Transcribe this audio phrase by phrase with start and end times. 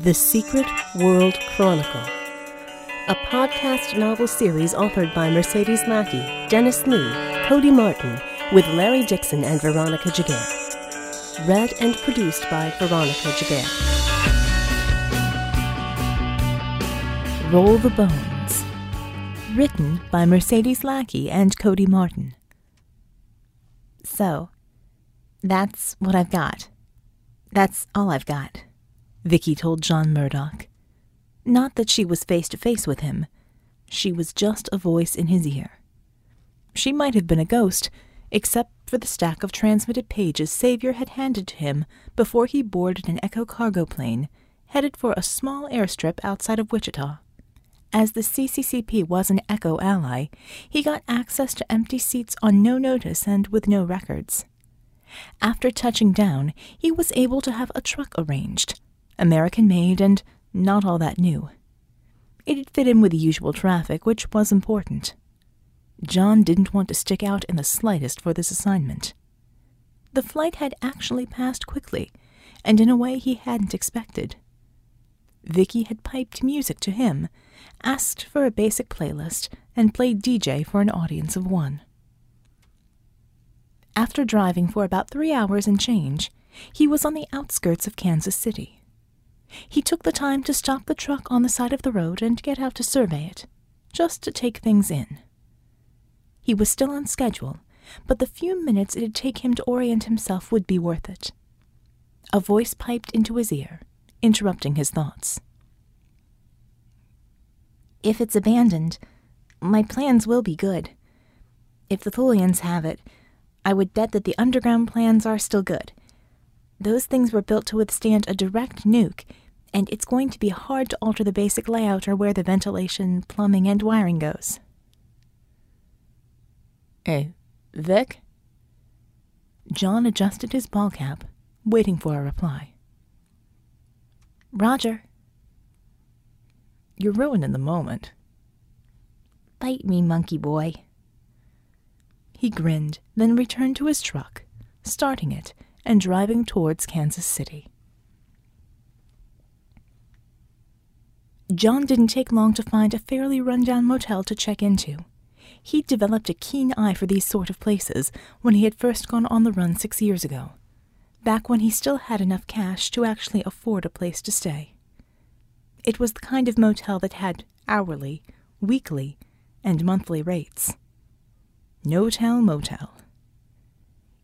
[0.00, 2.04] The Secret World Chronicle,
[3.08, 7.10] a podcast novel series authored by Mercedes Lackey, Dennis Lee,
[7.48, 8.20] Cody Martin,
[8.52, 11.48] with Larry Dixon and Veronica Giguere.
[11.48, 13.66] Read and produced by Veronica Giguere.
[17.52, 18.64] Roll the Bones.
[19.56, 22.36] Written by Mercedes Lackey and Cody Martin.
[24.04, 24.50] So,
[25.42, 26.68] that's what I've got.
[27.50, 28.62] That's all I've got.
[29.28, 30.68] Vickie told John Murdock.
[31.44, 33.26] Not that she was face to face with him.
[33.90, 35.78] She was just a voice in his ear.
[36.74, 37.90] She might have been a ghost,
[38.30, 41.84] except for the stack of transmitted pages Savior had handed to him
[42.16, 44.28] before he boarded an Echo cargo plane
[44.66, 47.18] headed for a small airstrip outside of Wichita.
[47.92, 50.26] As the CCCP was an Echo ally,
[50.68, 54.44] he got access to empty seats on no notice and with no records.
[55.40, 58.80] After touching down, he was able to have a truck arranged,
[59.18, 61.50] American made and not all that new.
[62.46, 65.14] It'd fit in with the usual traffic, which was important.
[66.02, 69.14] John didn't want to stick out in the slightest for this assignment.
[70.12, 72.10] The flight had actually passed quickly,
[72.64, 74.36] and in a way he hadn't expected.
[75.46, 77.28] Vickie had piped music to him,
[77.82, 81.80] asked for a basic playlist, and played DJ for an audience of one.
[83.96, 86.30] After driving for about three hours and change,
[86.72, 88.77] he was on the outskirts of Kansas City.
[89.68, 92.42] He took the time to stop the truck on the side of the road and
[92.42, 93.46] get out to survey it,
[93.92, 95.18] just to take things in.
[96.40, 97.58] He was still on schedule,
[98.06, 101.32] but the few minutes it'd take him to orient himself would be worth it.
[102.32, 103.80] A voice piped into his ear,
[104.20, 105.40] interrupting his thoughts.
[108.02, 108.98] If it's abandoned,
[109.60, 110.90] my plans will be good.
[111.90, 113.00] If the Thulians have it,
[113.64, 115.92] I would bet that the underground plans are still good.
[116.80, 119.24] Those things were built to withstand a direct nuke,
[119.74, 123.24] and it's going to be hard to alter the basic layout or where the ventilation,
[123.26, 124.60] plumbing, and wiring goes.
[127.04, 127.32] Hey,
[127.74, 128.20] Vic?
[129.72, 131.24] John adjusted his ball cap,
[131.64, 132.74] waiting for a reply.
[134.52, 135.02] Roger.
[136.96, 138.12] You're ruining the moment.
[139.58, 140.74] Bite me, monkey boy.
[142.38, 144.44] He grinned, then returned to his truck,
[144.84, 145.54] starting it
[145.88, 147.66] and driving towards Kansas City.
[151.54, 154.98] John didn't take long to find a fairly rundown motel to check into.
[155.62, 158.12] He'd developed a keen eye for these sort of places
[158.42, 160.52] when he had first gone on the run six years ago,
[161.24, 164.74] back when he still had enough cash to actually afford a place to stay.
[165.84, 168.22] It was the kind of motel that had hourly,
[168.60, 169.16] weekly,
[169.64, 170.74] and monthly rates.
[171.82, 172.94] No tell motel.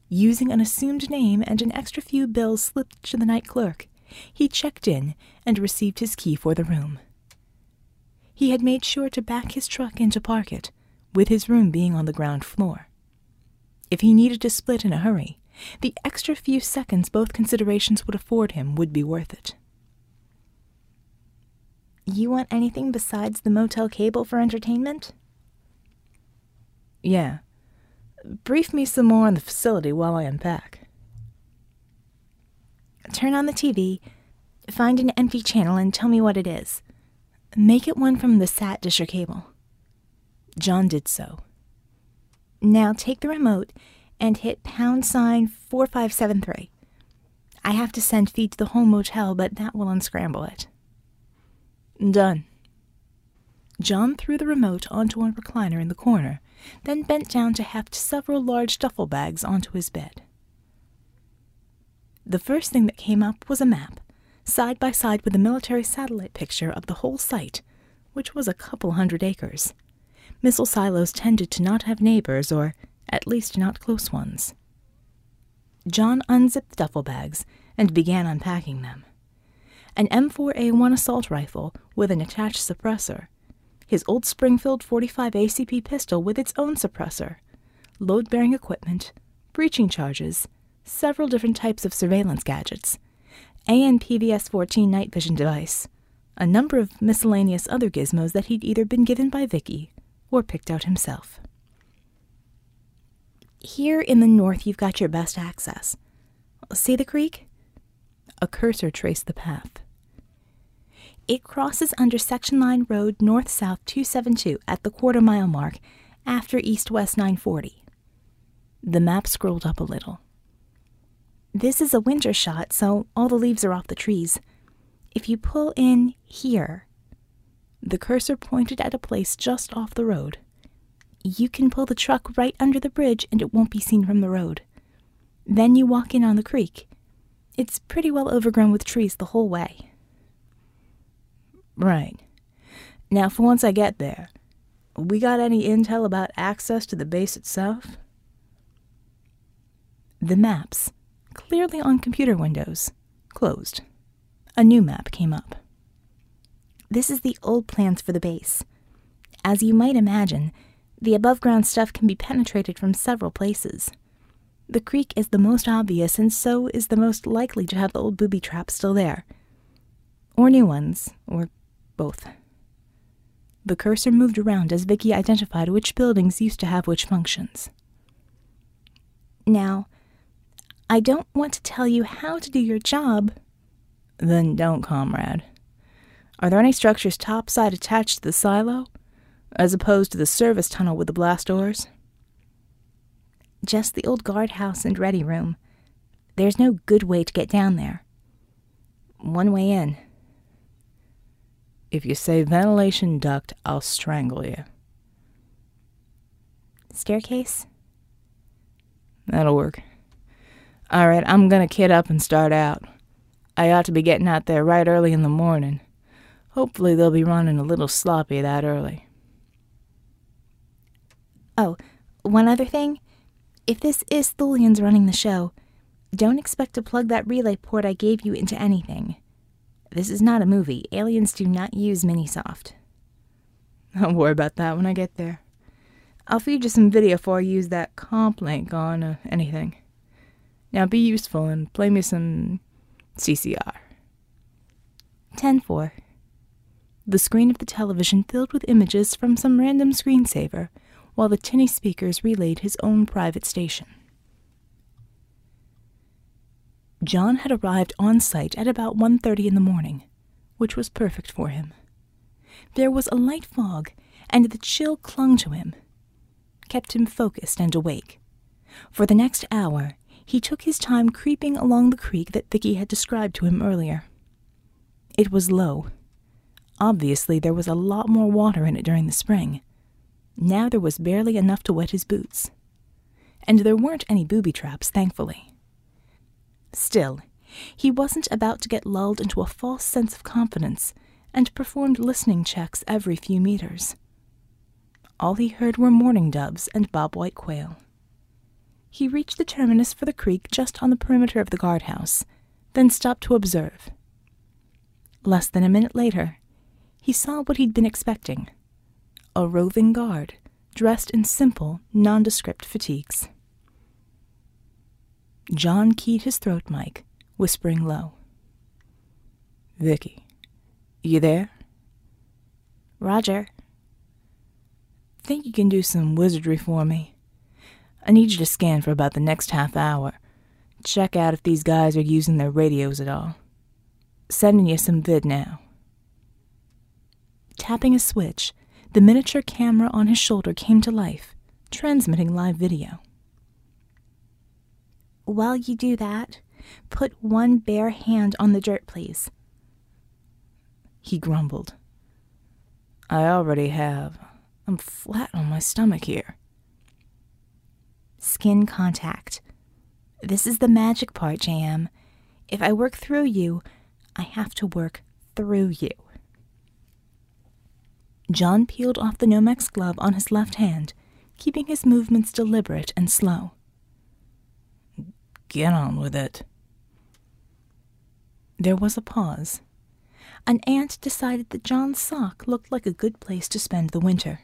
[0.08, 3.88] Using an assumed name and an extra few bills slipped to the night clerk,
[4.32, 5.14] he checked in
[5.46, 6.98] and received his key for the room.
[8.34, 10.70] He had made sure to back his truck in to park it,
[11.14, 12.88] with his room being on the ground floor.
[13.90, 15.38] If he needed to split in a hurry,
[15.80, 19.54] the extra few seconds both considerations would afford him would be worth it.
[22.04, 25.12] You want anything besides the motel cable for entertainment?
[27.02, 27.38] Yeah,
[28.24, 30.88] Brief me some more on the facility while I unpack.
[33.12, 34.00] Turn on the TV,
[34.70, 36.82] find an empty channel, and tell me what it is.
[37.54, 39.46] Make it one from the SAT dish or cable.
[40.58, 41.40] John did so.
[42.62, 43.72] Now take the remote
[44.18, 46.70] and hit pound sign 4573.
[47.62, 50.66] I have to send feed to the home motel, but that will unscramble it.
[52.10, 52.44] Done.
[53.80, 56.40] John threw the remote onto a recliner in the corner
[56.84, 60.22] then bent down to heft several large duffel bags onto his bed.
[62.26, 64.00] The first thing that came up was a map,
[64.44, 67.62] side by side with a military satellite picture of the whole site,
[68.12, 69.74] which was a couple hundred acres.
[70.40, 72.74] Missile silos tended to not have neighbors, or
[73.08, 74.54] at least not close ones.
[75.86, 77.44] John unzipped the duffel bags
[77.76, 79.04] and began unpacking them.
[79.96, 83.26] An M4A1 assault rifle with an attached suppressor
[83.86, 87.36] his old Springfield 45 ACP pistol with its own suppressor,
[87.98, 89.12] load bearing equipment,
[89.52, 90.48] breaching charges,
[90.84, 92.98] several different types of surveillance gadgets,
[93.66, 95.88] AN-PVS 14 night vision device,
[96.36, 99.90] a number of miscellaneous other gizmos that he'd either been given by Vickie
[100.30, 101.40] or picked out himself.
[103.60, 105.96] Here in the north, you've got your best access.
[106.72, 107.46] See the creek?
[108.42, 109.83] A cursor traced the path.
[111.26, 115.78] It crosses under Section Line Road North South 272 at the quarter mile mark
[116.26, 117.82] after East West 940.
[118.82, 120.20] The map scrolled up a little.
[121.54, 124.38] This is a winter shot, so all the leaves are off the trees.
[125.14, 126.86] If you pull in here,
[127.82, 130.36] the cursor pointed at a place just off the road.
[131.22, 134.20] You can pull the truck right under the bridge and it won't be seen from
[134.20, 134.60] the road.
[135.46, 136.86] Then you walk in on the creek.
[137.56, 139.93] It's pretty well overgrown with trees the whole way.
[141.76, 142.16] Right.
[143.10, 144.30] Now, for once I get there,
[144.96, 147.96] we got any intel about access to the base itself?
[150.20, 150.92] The maps,
[151.34, 152.92] clearly on computer windows,
[153.30, 153.80] closed.
[154.56, 155.56] A new map came up.
[156.90, 158.64] This is the old plans for the base.
[159.44, 160.52] As you might imagine,
[161.00, 163.90] the above ground stuff can be penetrated from several places.
[164.68, 168.00] The creek is the most obvious, and so is the most likely to have the
[168.00, 169.26] old booby traps still there.
[170.36, 171.50] Or new ones, or
[171.96, 172.26] both.
[173.64, 177.70] The cursor moved around as Vickie identified which buildings used to have which functions.
[179.46, 179.88] Now,
[180.90, 183.32] I don't want to tell you how to do your job.
[184.18, 185.42] Then don't, comrade.
[186.40, 188.86] Are there any structures topside attached to the silo,
[189.56, 191.88] as opposed to the service tunnel with the blast doors?
[193.64, 195.56] Just the old guardhouse and ready room.
[196.36, 198.04] There's no good way to get down there.
[199.20, 199.96] One way in.
[201.94, 204.64] If you say ventilation duct, I'll strangle you.
[206.92, 207.68] Staircase?
[209.28, 209.80] That'll work.
[210.90, 212.82] All right, I'm gonna kit up and start out.
[213.56, 215.78] I ought to be getting out there right early in the morning.
[216.48, 219.06] Hopefully, they'll be running a little sloppy that early.
[221.56, 221.76] Oh,
[222.22, 222.98] one other thing.
[223.68, 225.52] If this is Thulians running the show,
[226.12, 229.14] don't expect to plug that relay port I gave you into anything.
[229.94, 230.84] This is not a movie.
[230.90, 232.72] Aliens do not use Minisoft.
[233.94, 235.40] I'll worry about that when I get there.
[236.26, 239.76] I'll feed you some video before I use that comp link on uh, anything.
[240.72, 242.58] Now be useful and play me some
[243.16, 243.76] CCR.
[245.36, 245.92] 10 4.
[247.06, 250.70] The screen of the television filled with images from some random screensaver,
[251.14, 253.86] while the tinny speakers relayed his own private station.
[257.04, 260.04] John had arrived on site at about 1:30 in the morning,
[260.56, 261.72] which was perfect for him.
[262.74, 263.92] There was a light fog,
[264.30, 265.74] and the chill clung to him,
[266.68, 268.20] kept him focused and awake.
[268.90, 272.88] For the next hour, he took his time creeping along the creek that Vickie had
[272.88, 274.04] described to him earlier.
[275.16, 275.86] It was low,
[276.80, 279.60] Obviously, there was a lot more water in it during the spring.
[280.36, 282.50] Now there was barely enough to wet his boots.
[283.44, 285.53] And there weren't any booby traps, thankfully.
[286.76, 287.20] Still,
[287.76, 290.92] he wasn't about to get lulled into a false sense of confidence
[291.32, 293.96] and performed listening checks every few meters.
[295.20, 297.76] All he heard were mourning doves and bobwhite quail.
[298.90, 302.24] He reached the terminus for the creek just on the perimeter of the guardhouse,
[302.74, 303.90] then stopped to observe.
[305.24, 306.38] Less than a minute later,
[307.00, 308.48] he saw what he'd been expecting
[309.36, 310.34] a roving guard,
[310.76, 313.28] dressed in simple, nondescript fatigues.
[315.52, 317.04] John keyed his throat mic,
[317.36, 318.12] whispering low.
[319.80, 320.22] Vickie,
[321.02, 321.50] you there?
[322.98, 323.48] Roger.
[325.22, 327.14] Think you can do some wizardry for me?
[328.06, 330.14] I need you to scan for about the next half hour.
[330.84, 333.36] Check out if these guys are using their radios at all.
[334.30, 335.60] Sending you some vid now.
[337.58, 338.52] Tapping a switch,
[338.92, 341.34] the miniature camera on his shoulder came to life,
[341.70, 343.00] transmitting live video.
[345.24, 346.40] While you do that,
[346.90, 349.30] put one bare hand on the dirt, please.
[351.00, 351.74] He grumbled.
[353.10, 354.18] I already have.
[354.66, 356.36] I'm flat on my stomach here.
[358.18, 359.40] Skin contact.
[360.22, 361.88] This is the magic part, JM.
[362.48, 363.62] If I work through you,
[364.16, 365.02] I have to work
[365.36, 365.90] through you.
[368.30, 370.94] John peeled off the Nomex glove on his left hand,
[371.36, 373.52] keeping his movements deliberate and slow.
[375.54, 376.42] Get on with it.
[378.58, 379.60] There was a pause.
[380.48, 384.40] An ant decided that John's sock looked like a good place to spend the winter.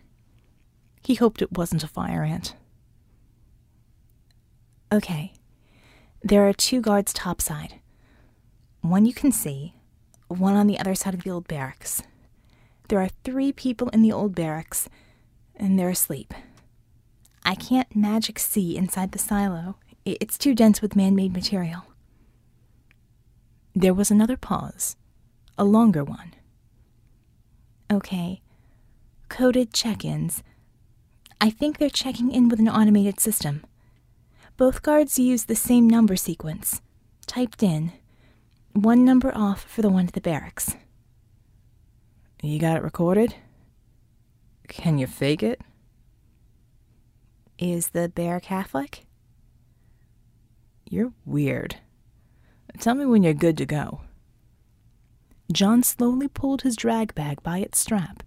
[1.02, 2.54] He hoped it wasn't a fire ant.
[4.92, 5.32] Okay.
[6.22, 7.80] There are two guards topside.
[8.80, 9.74] One you can see,
[10.28, 12.04] one on the other side of the old barracks.
[12.86, 14.88] There are three people in the old barracks,
[15.56, 16.32] and they're asleep.
[17.44, 19.74] I can't magic see inside the silo.
[20.20, 21.84] It's too dense with man made material.
[23.74, 24.96] There was another pause,
[25.56, 26.34] a longer one.
[27.90, 28.40] Okay.
[29.28, 30.42] Coded check ins.
[31.40, 33.64] I think they're checking in with an automated system.
[34.56, 36.82] Both guards use the same number sequence,
[37.26, 37.92] typed in.
[38.72, 40.76] One number off for the one at the barracks.
[42.42, 43.34] You got it recorded?
[44.68, 45.60] Can you fake it?
[47.58, 49.04] Is the bear Catholic?
[50.90, 51.76] You're weird.
[52.80, 54.00] Tell me when you're good to go.
[55.52, 58.24] John slowly pulled his drag bag by its strap,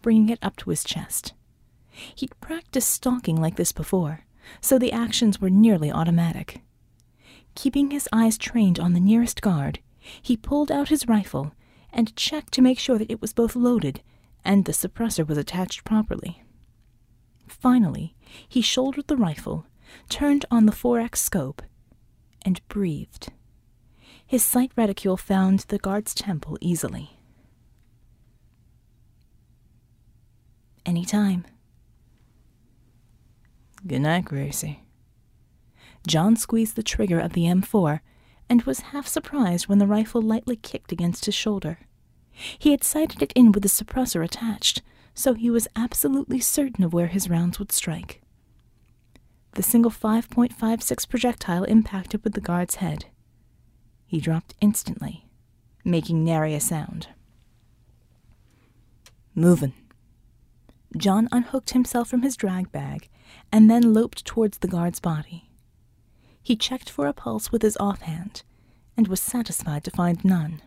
[0.00, 1.34] bringing it up to his chest.
[1.90, 4.24] He'd practiced stalking like this before,
[4.62, 6.62] so the actions were nearly automatic.
[7.54, 9.80] Keeping his eyes trained on the nearest guard,
[10.22, 11.52] he pulled out his rifle
[11.92, 14.00] and checked to make sure that it was both loaded
[14.42, 16.42] and the suppressor was attached properly.
[17.46, 18.16] Finally,
[18.48, 19.66] he shouldered the rifle,
[20.08, 21.60] turned on the 4X scope,
[22.46, 23.32] and breathed.
[24.24, 27.18] His sight reticule found the guard's temple easily.
[30.86, 31.44] Any time.
[33.86, 34.84] Good night, Gracie.
[36.06, 38.00] John squeezed the trigger of the M4
[38.48, 41.80] and was half surprised when the rifle lightly kicked against his shoulder.
[42.30, 44.82] He had sighted it in with the suppressor attached,
[45.14, 48.22] so he was absolutely certain of where his rounds would strike.
[49.56, 53.06] The single 5.56 projectile impacted with the guard's head.
[54.06, 55.30] He dropped instantly,
[55.82, 57.08] making nary a sound.
[59.34, 59.72] Moving.
[60.94, 63.08] John unhooked himself from his drag bag
[63.50, 65.50] and then loped towards the guard's body.
[66.42, 68.42] He checked for a pulse with his offhand
[68.94, 70.60] and was satisfied to find none.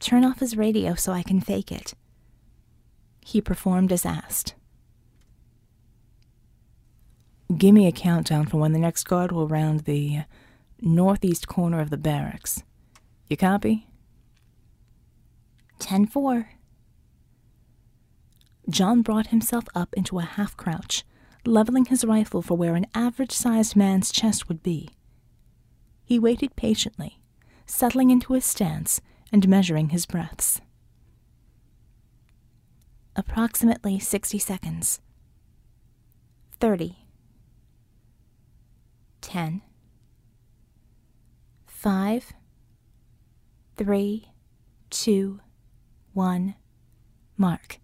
[0.00, 1.94] Turn off his radio so I can fake it.
[3.22, 4.54] He performed as asked.
[7.54, 10.22] Give me a countdown for when the next guard will round the
[10.80, 12.64] northeast corner of the barracks.
[13.28, 13.86] You copy?
[15.78, 16.50] Ten four.
[18.68, 21.04] John brought himself up into a half crouch,
[21.44, 24.90] leveling his rifle for where an average sized man's chest would be.
[26.04, 27.20] He waited patiently,
[27.64, 29.00] settling into his stance
[29.32, 30.60] and measuring his breaths.
[33.14, 35.00] Approximately 60 seconds.
[36.58, 37.05] 30.
[39.26, 39.60] 10.
[41.66, 42.32] 5.
[43.76, 44.28] 3.
[44.90, 45.40] 2.
[46.12, 46.54] 1.
[47.36, 47.80] Mark.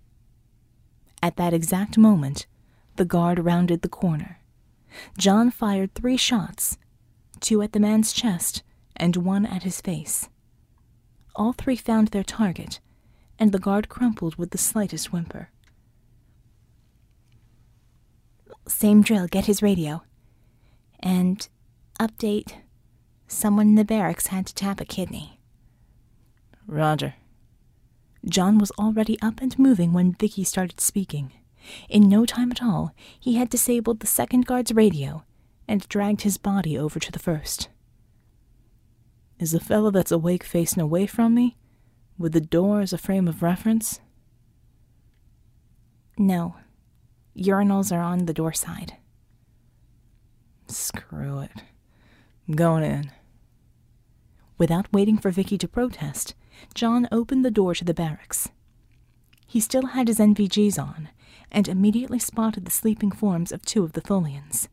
[1.21, 2.47] At that exact moment,
[2.95, 4.39] the guard rounded the corner.
[5.19, 6.79] John fired three shots
[7.41, 8.63] two at the man's chest
[8.95, 10.29] and one at his face.
[11.35, 12.79] All three found their target,
[13.37, 15.51] and the guard crumpled with the slightest whimper.
[18.69, 20.03] Same drill, get his radio.
[21.03, 21.47] And
[21.99, 22.55] update
[23.27, 25.41] someone in the barracks had to tap a kidney.
[26.67, 27.15] Roger.
[28.25, 31.33] John was already up and moving when Vickie started speaking.
[31.89, 35.25] In no time at all, he had disabled the second guard's radio
[35.67, 37.69] and dragged his body over to the first.
[39.39, 41.57] Is the fellow that's awake facing away from me,
[42.17, 44.01] with the door as a frame of reference?
[46.17, 46.57] No.
[47.37, 48.97] Urinals are on the door side.
[50.73, 51.63] Screw it.
[52.49, 53.11] I'm going in.
[54.59, 56.35] Without waiting for Vickie to protest,
[56.75, 58.49] John opened the door to the barracks.
[59.47, 61.11] He still had his NVGs on,
[61.51, 64.69] and immediately spotted the sleeping forms of two of the Thulians.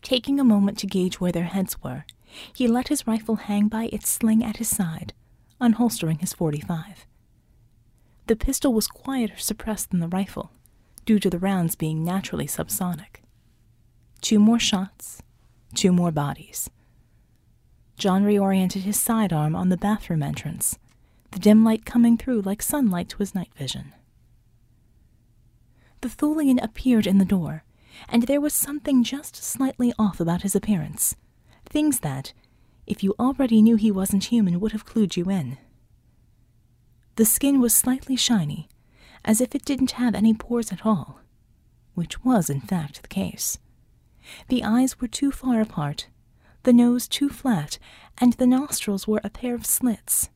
[0.00, 2.04] Taking a moment to gauge where their heads were,
[2.52, 5.12] he let his rifle hang by its sling at his side,
[5.60, 7.06] unholstering his 45.
[8.26, 10.50] The pistol was quieter suppressed than the rifle,
[11.04, 13.21] due to the rounds being naturally subsonic.
[14.22, 15.20] Two more shots,
[15.74, 16.70] two more bodies.
[17.98, 20.78] John reoriented his sidearm on the bathroom entrance,
[21.32, 23.92] the dim light coming through like sunlight to his night vision.
[26.02, 27.64] The Thulian appeared in the door,
[28.08, 31.16] and there was something just slightly off about his appearance.
[31.66, 32.32] Things that,
[32.86, 35.58] if you already knew he wasn't human, would have clued you in.
[37.16, 38.68] The skin was slightly shiny,
[39.24, 41.20] as if it didn't have any pores at all,
[41.94, 43.58] which was, in fact, the case.
[44.48, 46.08] The eyes were too far apart,
[46.62, 47.78] the nose too flat,
[48.18, 50.30] and the nostrils were a pair of slits.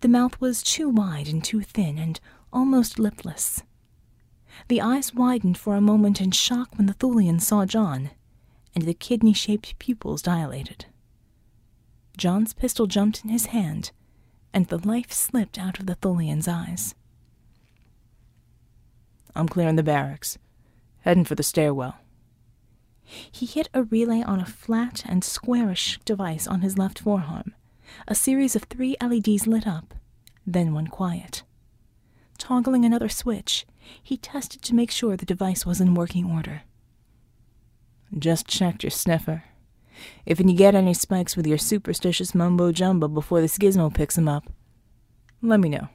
[0.00, 2.20] The mouth was too wide and too thin and
[2.52, 3.62] almost lipless.
[4.68, 8.10] The eyes widened for a moment in shock when the Thulian saw John,
[8.74, 10.86] and the kidney shaped pupils dilated.
[12.16, 13.90] John's pistol jumped in his hand,
[14.54, 16.94] and the life slipped out of the Thulian's eyes.
[19.34, 20.38] I'm clearing the barracks,
[21.00, 21.96] heading for the stairwell.
[23.30, 27.54] He hit a relay on a flat and squarish device on his left forearm.
[28.08, 29.94] A series of three LEDs lit up,
[30.46, 31.44] then went quiet.
[32.36, 33.64] Toggling another switch,
[34.02, 36.62] he tested to make sure the device was in working order.
[38.16, 39.44] Just checked your sniffer.
[40.26, 44.28] If you get any spikes with your superstitious mumbo jumbo before this gizmo picks 'em
[44.28, 44.52] up,
[45.40, 45.88] let me know.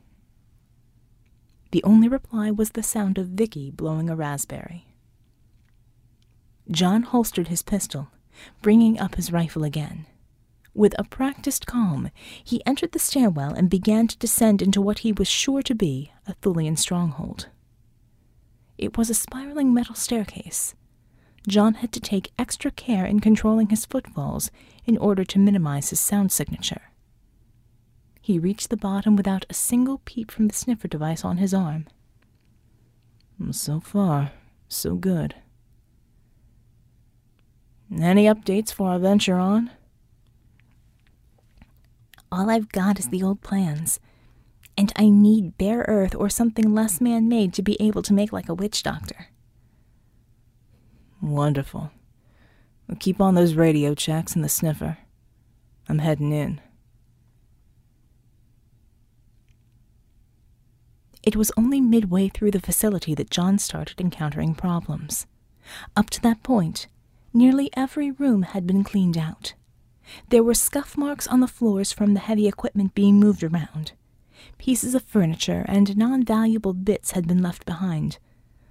[1.72, 4.88] The only reply was the sound of Vickie blowing a raspberry.
[6.70, 8.10] John holstered his pistol,
[8.62, 10.06] bringing up his rifle again.
[10.74, 12.12] With a practiced calm,
[12.44, 16.12] he entered the stairwell and began to descend into what he was sure to be
[16.27, 17.48] a Thulian stronghold.
[18.77, 20.75] It was a spiraling metal staircase.
[21.48, 24.50] John had to take extra care in controlling his footfalls
[24.86, 26.91] in order to minimize his sound signature.
[28.22, 31.88] He reached the bottom without a single peep from the sniffer device on his arm.
[33.50, 34.32] So far,
[34.68, 35.36] so good.
[38.00, 39.69] Any updates for our venture on?
[42.31, 44.00] All I've got is the old plans,
[44.77, 48.31] and I need bare earth or something less man made to be able to make
[48.31, 49.27] like a witch doctor.
[51.21, 51.91] Wonderful.
[52.88, 54.98] We'll keep on those radio checks and the sniffer.
[55.89, 56.62] I'm heading in.
[61.24, 65.27] It was only midway through the facility that John started encountering problems.
[65.95, 66.88] Up to that point,
[67.34, 69.54] nearly every room had been cleaned out.
[70.30, 73.94] There were scuff marks on the floors from the heavy equipment being moved around.
[74.58, 78.18] Pieces of furniture and non valuable bits had been left behind,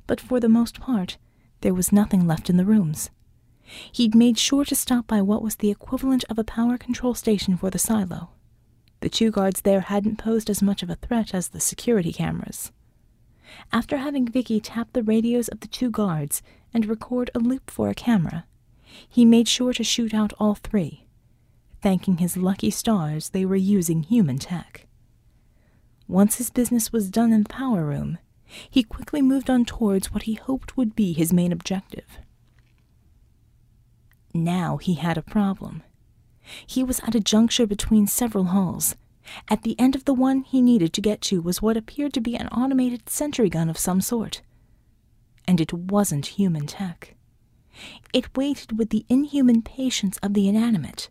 [0.07, 1.17] but for the most part,
[1.61, 3.11] there was nothing left in the rooms.
[3.93, 7.57] He'd made sure to stop by what was the equivalent of a power control station
[7.57, 8.31] for the silo.
[9.00, 12.73] The two guards there hadn't posed as much of a threat as the security cameras.
[13.73, 16.43] After having Vickie tap the radios of the two guards
[16.75, 18.45] and record a loop for a camera,
[19.09, 21.06] he made sure to shoot out all three
[21.80, 24.87] thanking his lucky stars they were using human tech.
[26.06, 28.18] Once his business was done in the power room,
[28.68, 32.18] he quickly moved on towards what he hoped would be his main objective.
[34.35, 35.82] Now he had a problem.
[36.66, 38.96] He was at a juncture between several halls.
[39.48, 42.20] At the end of the one he needed to get to was what appeared to
[42.20, 44.42] be an automated sentry gun of some sort.
[45.46, 47.14] And it wasn't human tech.
[48.12, 51.09] It waited with the inhuman patience of the inanimate,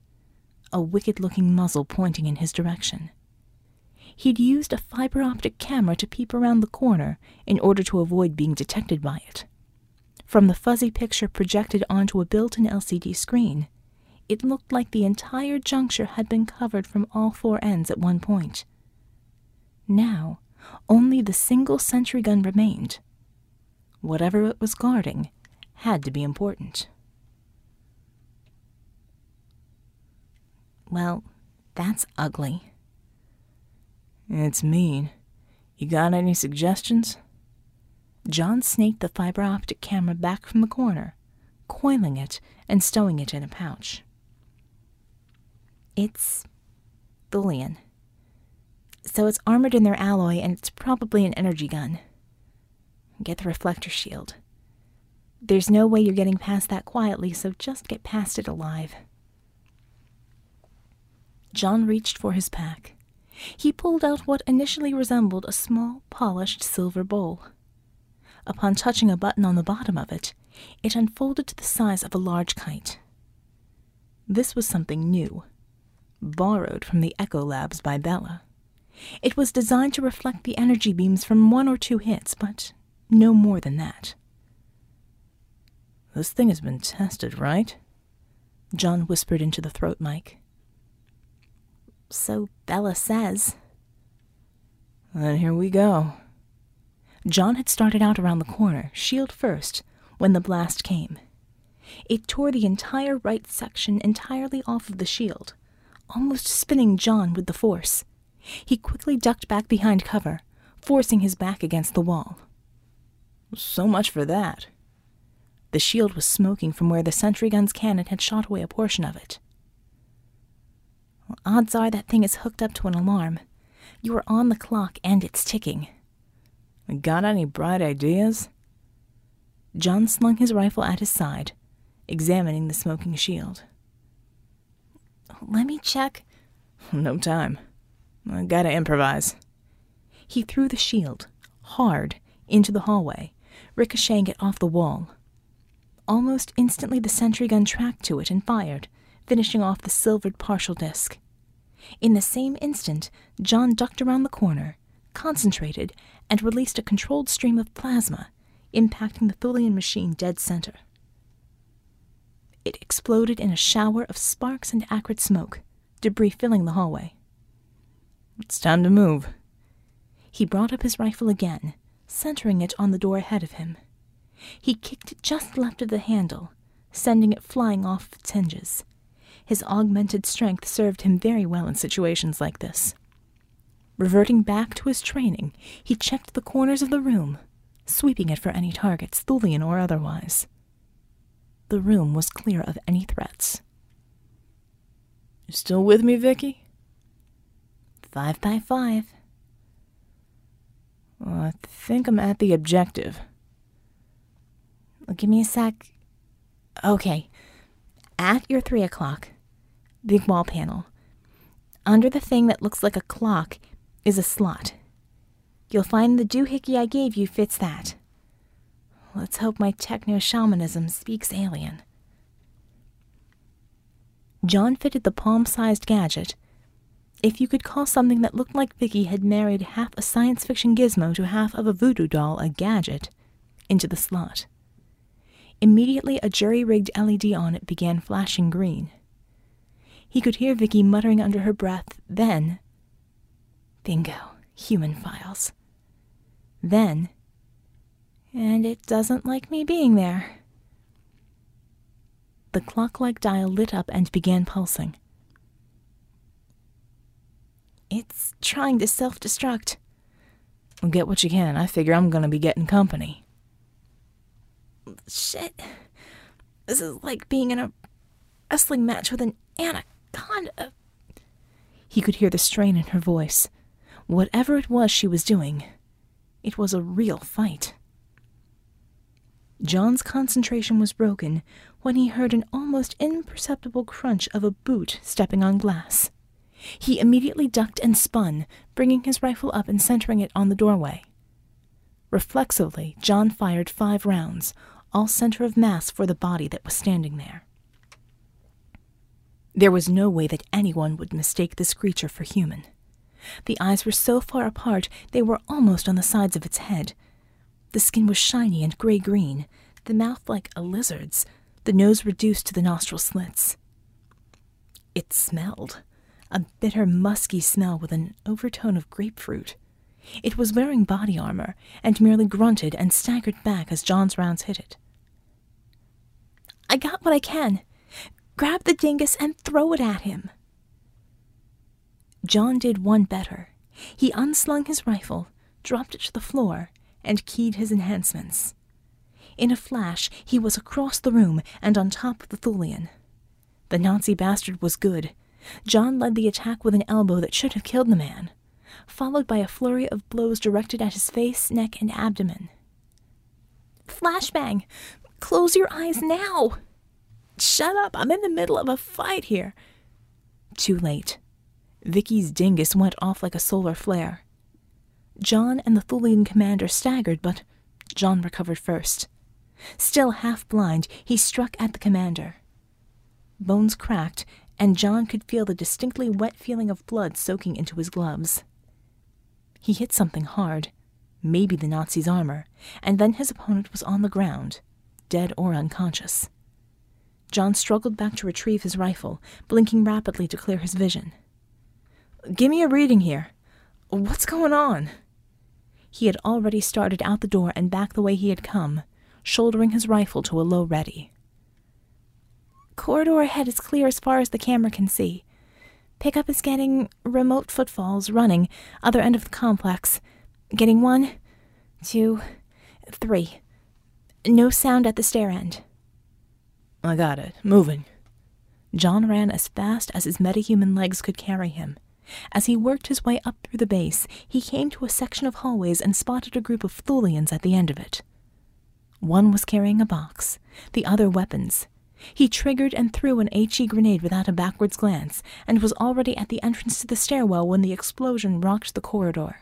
[0.72, 3.12] a wicked looking muzzle pointing in his direction.
[4.16, 8.36] He'd used a fiber optic camera to peep around the corner in order to avoid
[8.36, 9.46] being detected by it.
[10.26, 13.68] From the fuzzy picture projected onto a built in LCD screen,
[14.28, 18.20] it looked like the entire juncture had been covered from all four ends at one
[18.20, 18.66] point.
[19.88, 20.40] Now,
[20.88, 23.00] only the single sentry gun remained.
[24.02, 25.30] Whatever it was guarding
[25.80, 26.90] had to be important.
[30.90, 31.24] Well,
[31.76, 32.74] that's ugly.
[34.30, 35.12] It's mean.
[35.78, 37.18] You got any suggestions?
[38.28, 41.16] John snaked the fiber optic camera back from the corner,
[41.70, 44.04] coiling it and stowing it in a pouch.
[45.96, 46.44] It's
[47.32, 47.78] Thulian.
[49.06, 52.00] So it's armored in their alloy and it's probably an energy gun.
[53.24, 54.36] Get the reflector shield.
[55.42, 58.94] There's no way you're getting past that quietly, so just get past it alive.
[61.54, 62.96] John reached for his pack.
[63.58, 67.42] He pulled out what initially resembled a small, polished silver bowl.
[68.46, 70.34] Upon touching a button on the bottom of it,
[70.84, 73.00] it unfolded to the size of a large kite.
[74.28, 75.44] This was something new,
[76.22, 78.44] borrowed from the Echo Labs by Bella.
[79.22, 82.74] It was designed to reflect the energy beams from one or two hits, but
[83.10, 84.16] no more than that.
[86.20, 87.78] This thing has been tested, right?
[88.76, 90.38] John whispered into the throat mic.
[92.10, 93.56] So Bella says.
[95.16, 96.16] Then here we go.
[97.26, 99.82] John had started out around the corner, shield first,
[100.18, 101.18] when the blast came.
[102.10, 105.54] It tore the entire right section entirely off of the shield,
[106.10, 108.04] almost spinning John with the force.
[108.40, 110.42] He quickly ducked back behind cover,
[110.82, 112.40] forcing his back against the wall.
[113.56, 114.68] So much for that.
[115.72, 119.06] The shield was smoking from where the sentry gun's cannon had shot away a portion
[119.06, 119.40] of it.
[121.28, 123.40] Well, odds are that thing is hooked up to an alarm.
[124.02, 125.88] You are on the clock and it's ticking.
[127.02, 128.50] Got any bright ideas?
[129.78, 131.52] John slung his rifle at his side,
[132.08, 133.64] examining the smoking shield.
[135.48, 136.24] Let me check.
[136.92, 137.60] No time.
[138.30, 139.36] I gotta improvise.
[140.28, 141.28] He threw the shield,
[141.62, 142.16] hard,
[142.48, 143.34] into the hallway,
[143.76, 145.10] ricocheting it off the wall.
[146.10, 148.88] Almost instantly, the sentry gun tracked to it and fired,
[149.28, 151.20] finishing off the silvered partial disc.
[152.02, 154.78] In the same instant, John ducked around the corner,
[155.14, 155.94] concentrated,
[156.28, 158.30] and released a controlled stream of plasma,
[158.74, 160.74] impacting the Thulian machine dead center.
[162.66, 165.62] It exploded in a shower of sparks and acrid smoke,
[166.02, 167.14] debris filling the hallway.
[168.40, 169.28] It's time to move.
[170.32, 171.76] He brought up his rifle again,
[172.08, 173.78] centering it on the door ahead of him.
[174.60, 176.52] He kicked just left of the handle,
[176.92, 178.84] sending it flying off its hinges.
[179.46, 182.94] His augmented strength served him very well in situations like this.
[183.98, 187.38] Reverting back to his training, he checked the corners of the room,
[187.86, 190.48] sweeping it for any targets, Thulian or otherwise.
[191.70, 193.62] The room was clear of any threats.
[195.48, 196.58] You still with me, Vickie?
[198.12, 199.06] Five by five.
[201.20, 203.20] Well, I think I'm at the objective.
[205.16, 205.88] Give me a sec.
[206.84, 207.30] Okay.
[208.18, 209.30] At your three o'clock,
[210.06, 210.86] big wall panel.
[211.86, 213.58] Under the thing that looks like a clock
[214.06, 214.74] is a slot.
[215.70, 217.96] You'll find the doohickey I gave you fits that.
[219.16, 221.82] Let's hope my techno shamanism speaks alien.
[224.46, 226.36] John fitted the palm sized gadget.
[227.22, 230.76] If you could call something that looked like Vickie had married half a science fiction
[230.76, 233.10] gizmo to half of a voodoo doll a gadget,
[233.70, 234.46] into the slot.
[235.62, 238.92] Immediately, a jury rigged LED on it began flashing green.
[240.08, 242.60] He could hear Vickie muttering under her breath, then.
[243.84, 245.52] Bingo, human files.
[246.64, 247.10] Then.
[248.34, 250.40] And it doesn't like me being there.
[252.52, 254.96] The clock like dial lit up and began pulsing.
[257.90, 259.76] It's trying to self destruct.
[260.82, 261.58] Well, get what you can.
[261.58, 263.26] I figure I'm gonna be getting company.
[265.08, 265.60] Shit.
[266.66, 267.72] This is like being in a
[268.52, 270.74] wrestling match with an anaconda.
[271.88, 273.50] He could hear the strain in her voice.
[274.08, 275.64] Whatever it was she was doing,
[276.44, 277.74] it was a real fight.
[279.62, 281.44] John's concentration was broken
[281.82, 286.12] when he heard an almost imperceptible crunch of a boot stepping on glass.
[286.52, 291.04] He immediately ducked and spun, bringing his rifle up and centering it on the doorway.
[292.12, 294.54] Reflexively, John fired five rounds,
[294.94, 297.44] all center of mass for the body that was standing there.
[299.54, 302.64] There was no way that anyone would mistake this creature for human.
[303.46, 306.94] The eyes were so far apart they were almost on the sides of its head.
[307.74, 309.48] The skin was shiny and gray green,
[309.86, 311.26] the mouth like a lizard's,
[311.66, 313.58] the nose reduced to the nostril slits.
[314.96, 315.82] It smelled
[316.32, 319.56] a bitter, musky smell with an overtone of grapefruit.
[320.24, 324.60] It was wearing body armor and merely grunted and staggered back as John's rounds hit
[324.60, 324.78] it.
[326.70, 327.62] I got what I can.
[328.38, 330.30] Grab the dingus and throw it at him.
[332.26, 333.50] John did one better.
[333.96, 335.28] He unslung his rifle,
[335.64, 336.72] dropped it to the floor,
[337.04, 338.54] and keyed his enhancements.
[339.38, 342.90] In a flash, he was across the room and on top of the Thulian.
[343.70, 345.12] The Nazi bastard was good.
[345.66, 348.32] John led the attack with an elbow that should have killed the man,
[348.92, 352.50] followed by a flurry of blows directed at his face, neck, and abdomen.
[353.88, 354.64] Flashbang!
[355.20, 356.58] Close your eyes now!
[357.38, 357.96] Shut up!
[357.96, 359.54] I'm in the middle of a fight here.
[360.58, 361.18] Too late.
[361.86, 364.22] Vickie's dingus went off like a solar flare.
[365.22, 367.44] John and the Thulian commander staggered, but
[367.96, 369.08] John recovered first.
[369.78, 372.38] Still half blind, he struck at the commander.
[373.40, 374.26] Bones cracked,
[374.58, 378.44] and John could feel the distinctly wet feeling of blood soaking into his gloves.
[379.60, 380.70] He hit something hard,
[381.22, 382.46] maybe the Nazi's armor,
[382.82, 384.62] and then his opponent was on the ground,
[385.10, 386.30] dead or unconscious.
[387.32, 391.14] John struggled back to retrieve his rifle, blinking rapidly to clear his vision.
[392.34, 393.32] Give me a reading here.
[393.90, 394.90] What's going on?
[395.92, 398.84] He had already started out the door and back the way he had come,
[399.24, 401.12] shouldering his rifle to a low ready.
[402.76, 405.24] Corridor ahead is clear as far as the camera can see.
[406.00, 408.48] Pickup is getting remote footfalls running,
[408.82, 410.00] other end of the complex.
[410.56, 411.12] Getting one,
[411.84, 412.22] two,
[412.90, 413.42] three.
[414.26, 415.62] No sound at the stair end.
[416.84, 417.34] I got it.
[417.44, 417.84] Moving.
[418.74, 421.78] John ran as fast as his metahuman legs could carry him.
[422.32, 425.36] As he worked his way up through the base, he came to a section of
[425.36, 428.02] hallways and spotted a group of Thulians at the end of it.
[429.00, 430.40] One was carrying a box,
[430.74, 431.68] the other weapons.
[432.14, 436.30] He triggered and threw an HE grenade without a backwards glance, and was already at
[436.30, 439.40] the entrance to the stairwell when the explosion rocked the corridor.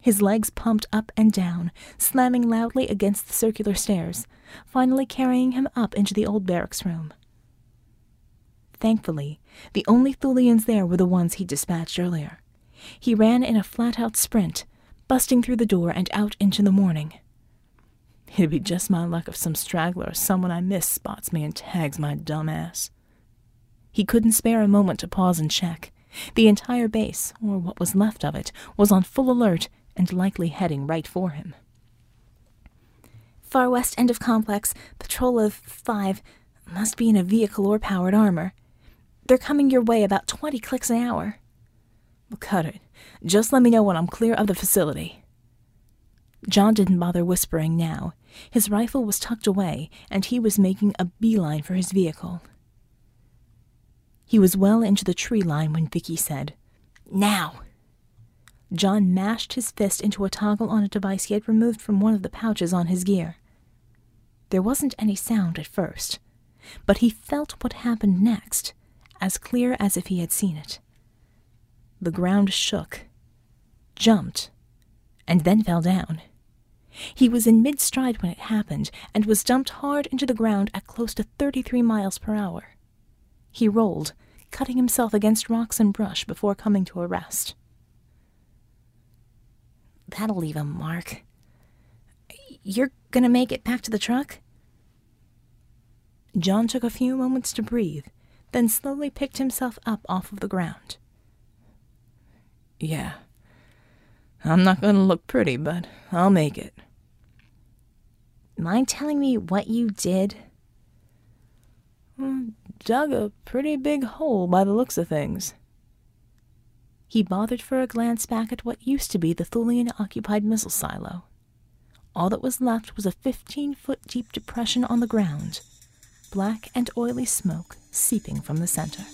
[0.00, 4.26] His legs pumped up and down, slamming loudly against the circular stairs,
[4.64, 7.12] finally carrying him up into the old barracks room.
[8.74, 9.40] Thankfully,
[9.74, 12.40] the only Thulians there were the ones he dispatched earlier.
[12.98, 14.64] He ran in a flat out sprint,
[15.06, 17.12] busting through the door and out into the morning.
[18.34, 21.54] It'd be just my luck if some straggler or someone I miss spots me and
[21.54, 22.90] tags my dumb ass.
[23.92, 25.92] He couldn't spare a moment to pause and check.
[26.34, 30.48] The entire base, or what was left of it, was on full alert and likely
[30.48, 31.54] heading right for him.
[33.42, 36.22] Far west end of complex, patrol of five,
[36.72, 38.54] must be in a vehicle or powered armor.
[39.26, 41.40] They're coming your way about 20 clicks an hour.
[42.30, 42.80] Well, cut it.
[43.24, 45.24] Just let me know when I'm clear of the facility.
[46.48, 48.14] John didn't bother whispering now.
[48.50, 52.42] His rifle was tucked away, and he was making a beeline for his vehicle.
[54.24, 56.54] He was well into the tree line when Vickie said,
[57.10, 57.60] Now!
[58.72, 62.14] John mashed his fist into a toggle on a device he had removed from one
[62.14, 63.36] of the pouches on his gear.
[64.50, 66.20] There wasn't any sound at first,
[66.86, 68.72] but he felt what happened next,
[69.20, 70.78] as clear as if he had seen it.
[72.00, 73.02] The ground shook,
[73.96, 74.50] jumped,
[75.26, 76.20] and then fell down.
[77.14, 80.70] He was in mid stride when it happened and was dumped hard into the ground
[80.74, 82.74] at close to 33 miles per hour.
[83.50, 84.12] He rolled,
[84.50, 87.54] cutting himself against rocks and brush before coming to a rest.
[90.08, 91.22] That'll leave a mark.
[92.62, 94.38] You're gonna make it back to the truck?
[96.36, 98.06] John took a few moments to breathe,
[98.52, 100.96] then slowly picked himself up off of the ground.
[102.78, 103.12] Yeah.
[104.44, 106.74] I'm not gonna look pretty, but I'll make it.
[108.60, 110.36] Mind telling me what you did?
[112.18, 112.50] Hmm,
[112.84, 115.54] dug a pretty big hole by the looks of things.
[117.08, 120.70] He bothered for a glance back at what used to be the Thulian occupied missile
[120.70, 121.24] silo.
[122.14, 125.60] All that was left was a 15 foot deep depression on the ground,
[126.30, 129.04] black and oily smoke seeping from the center.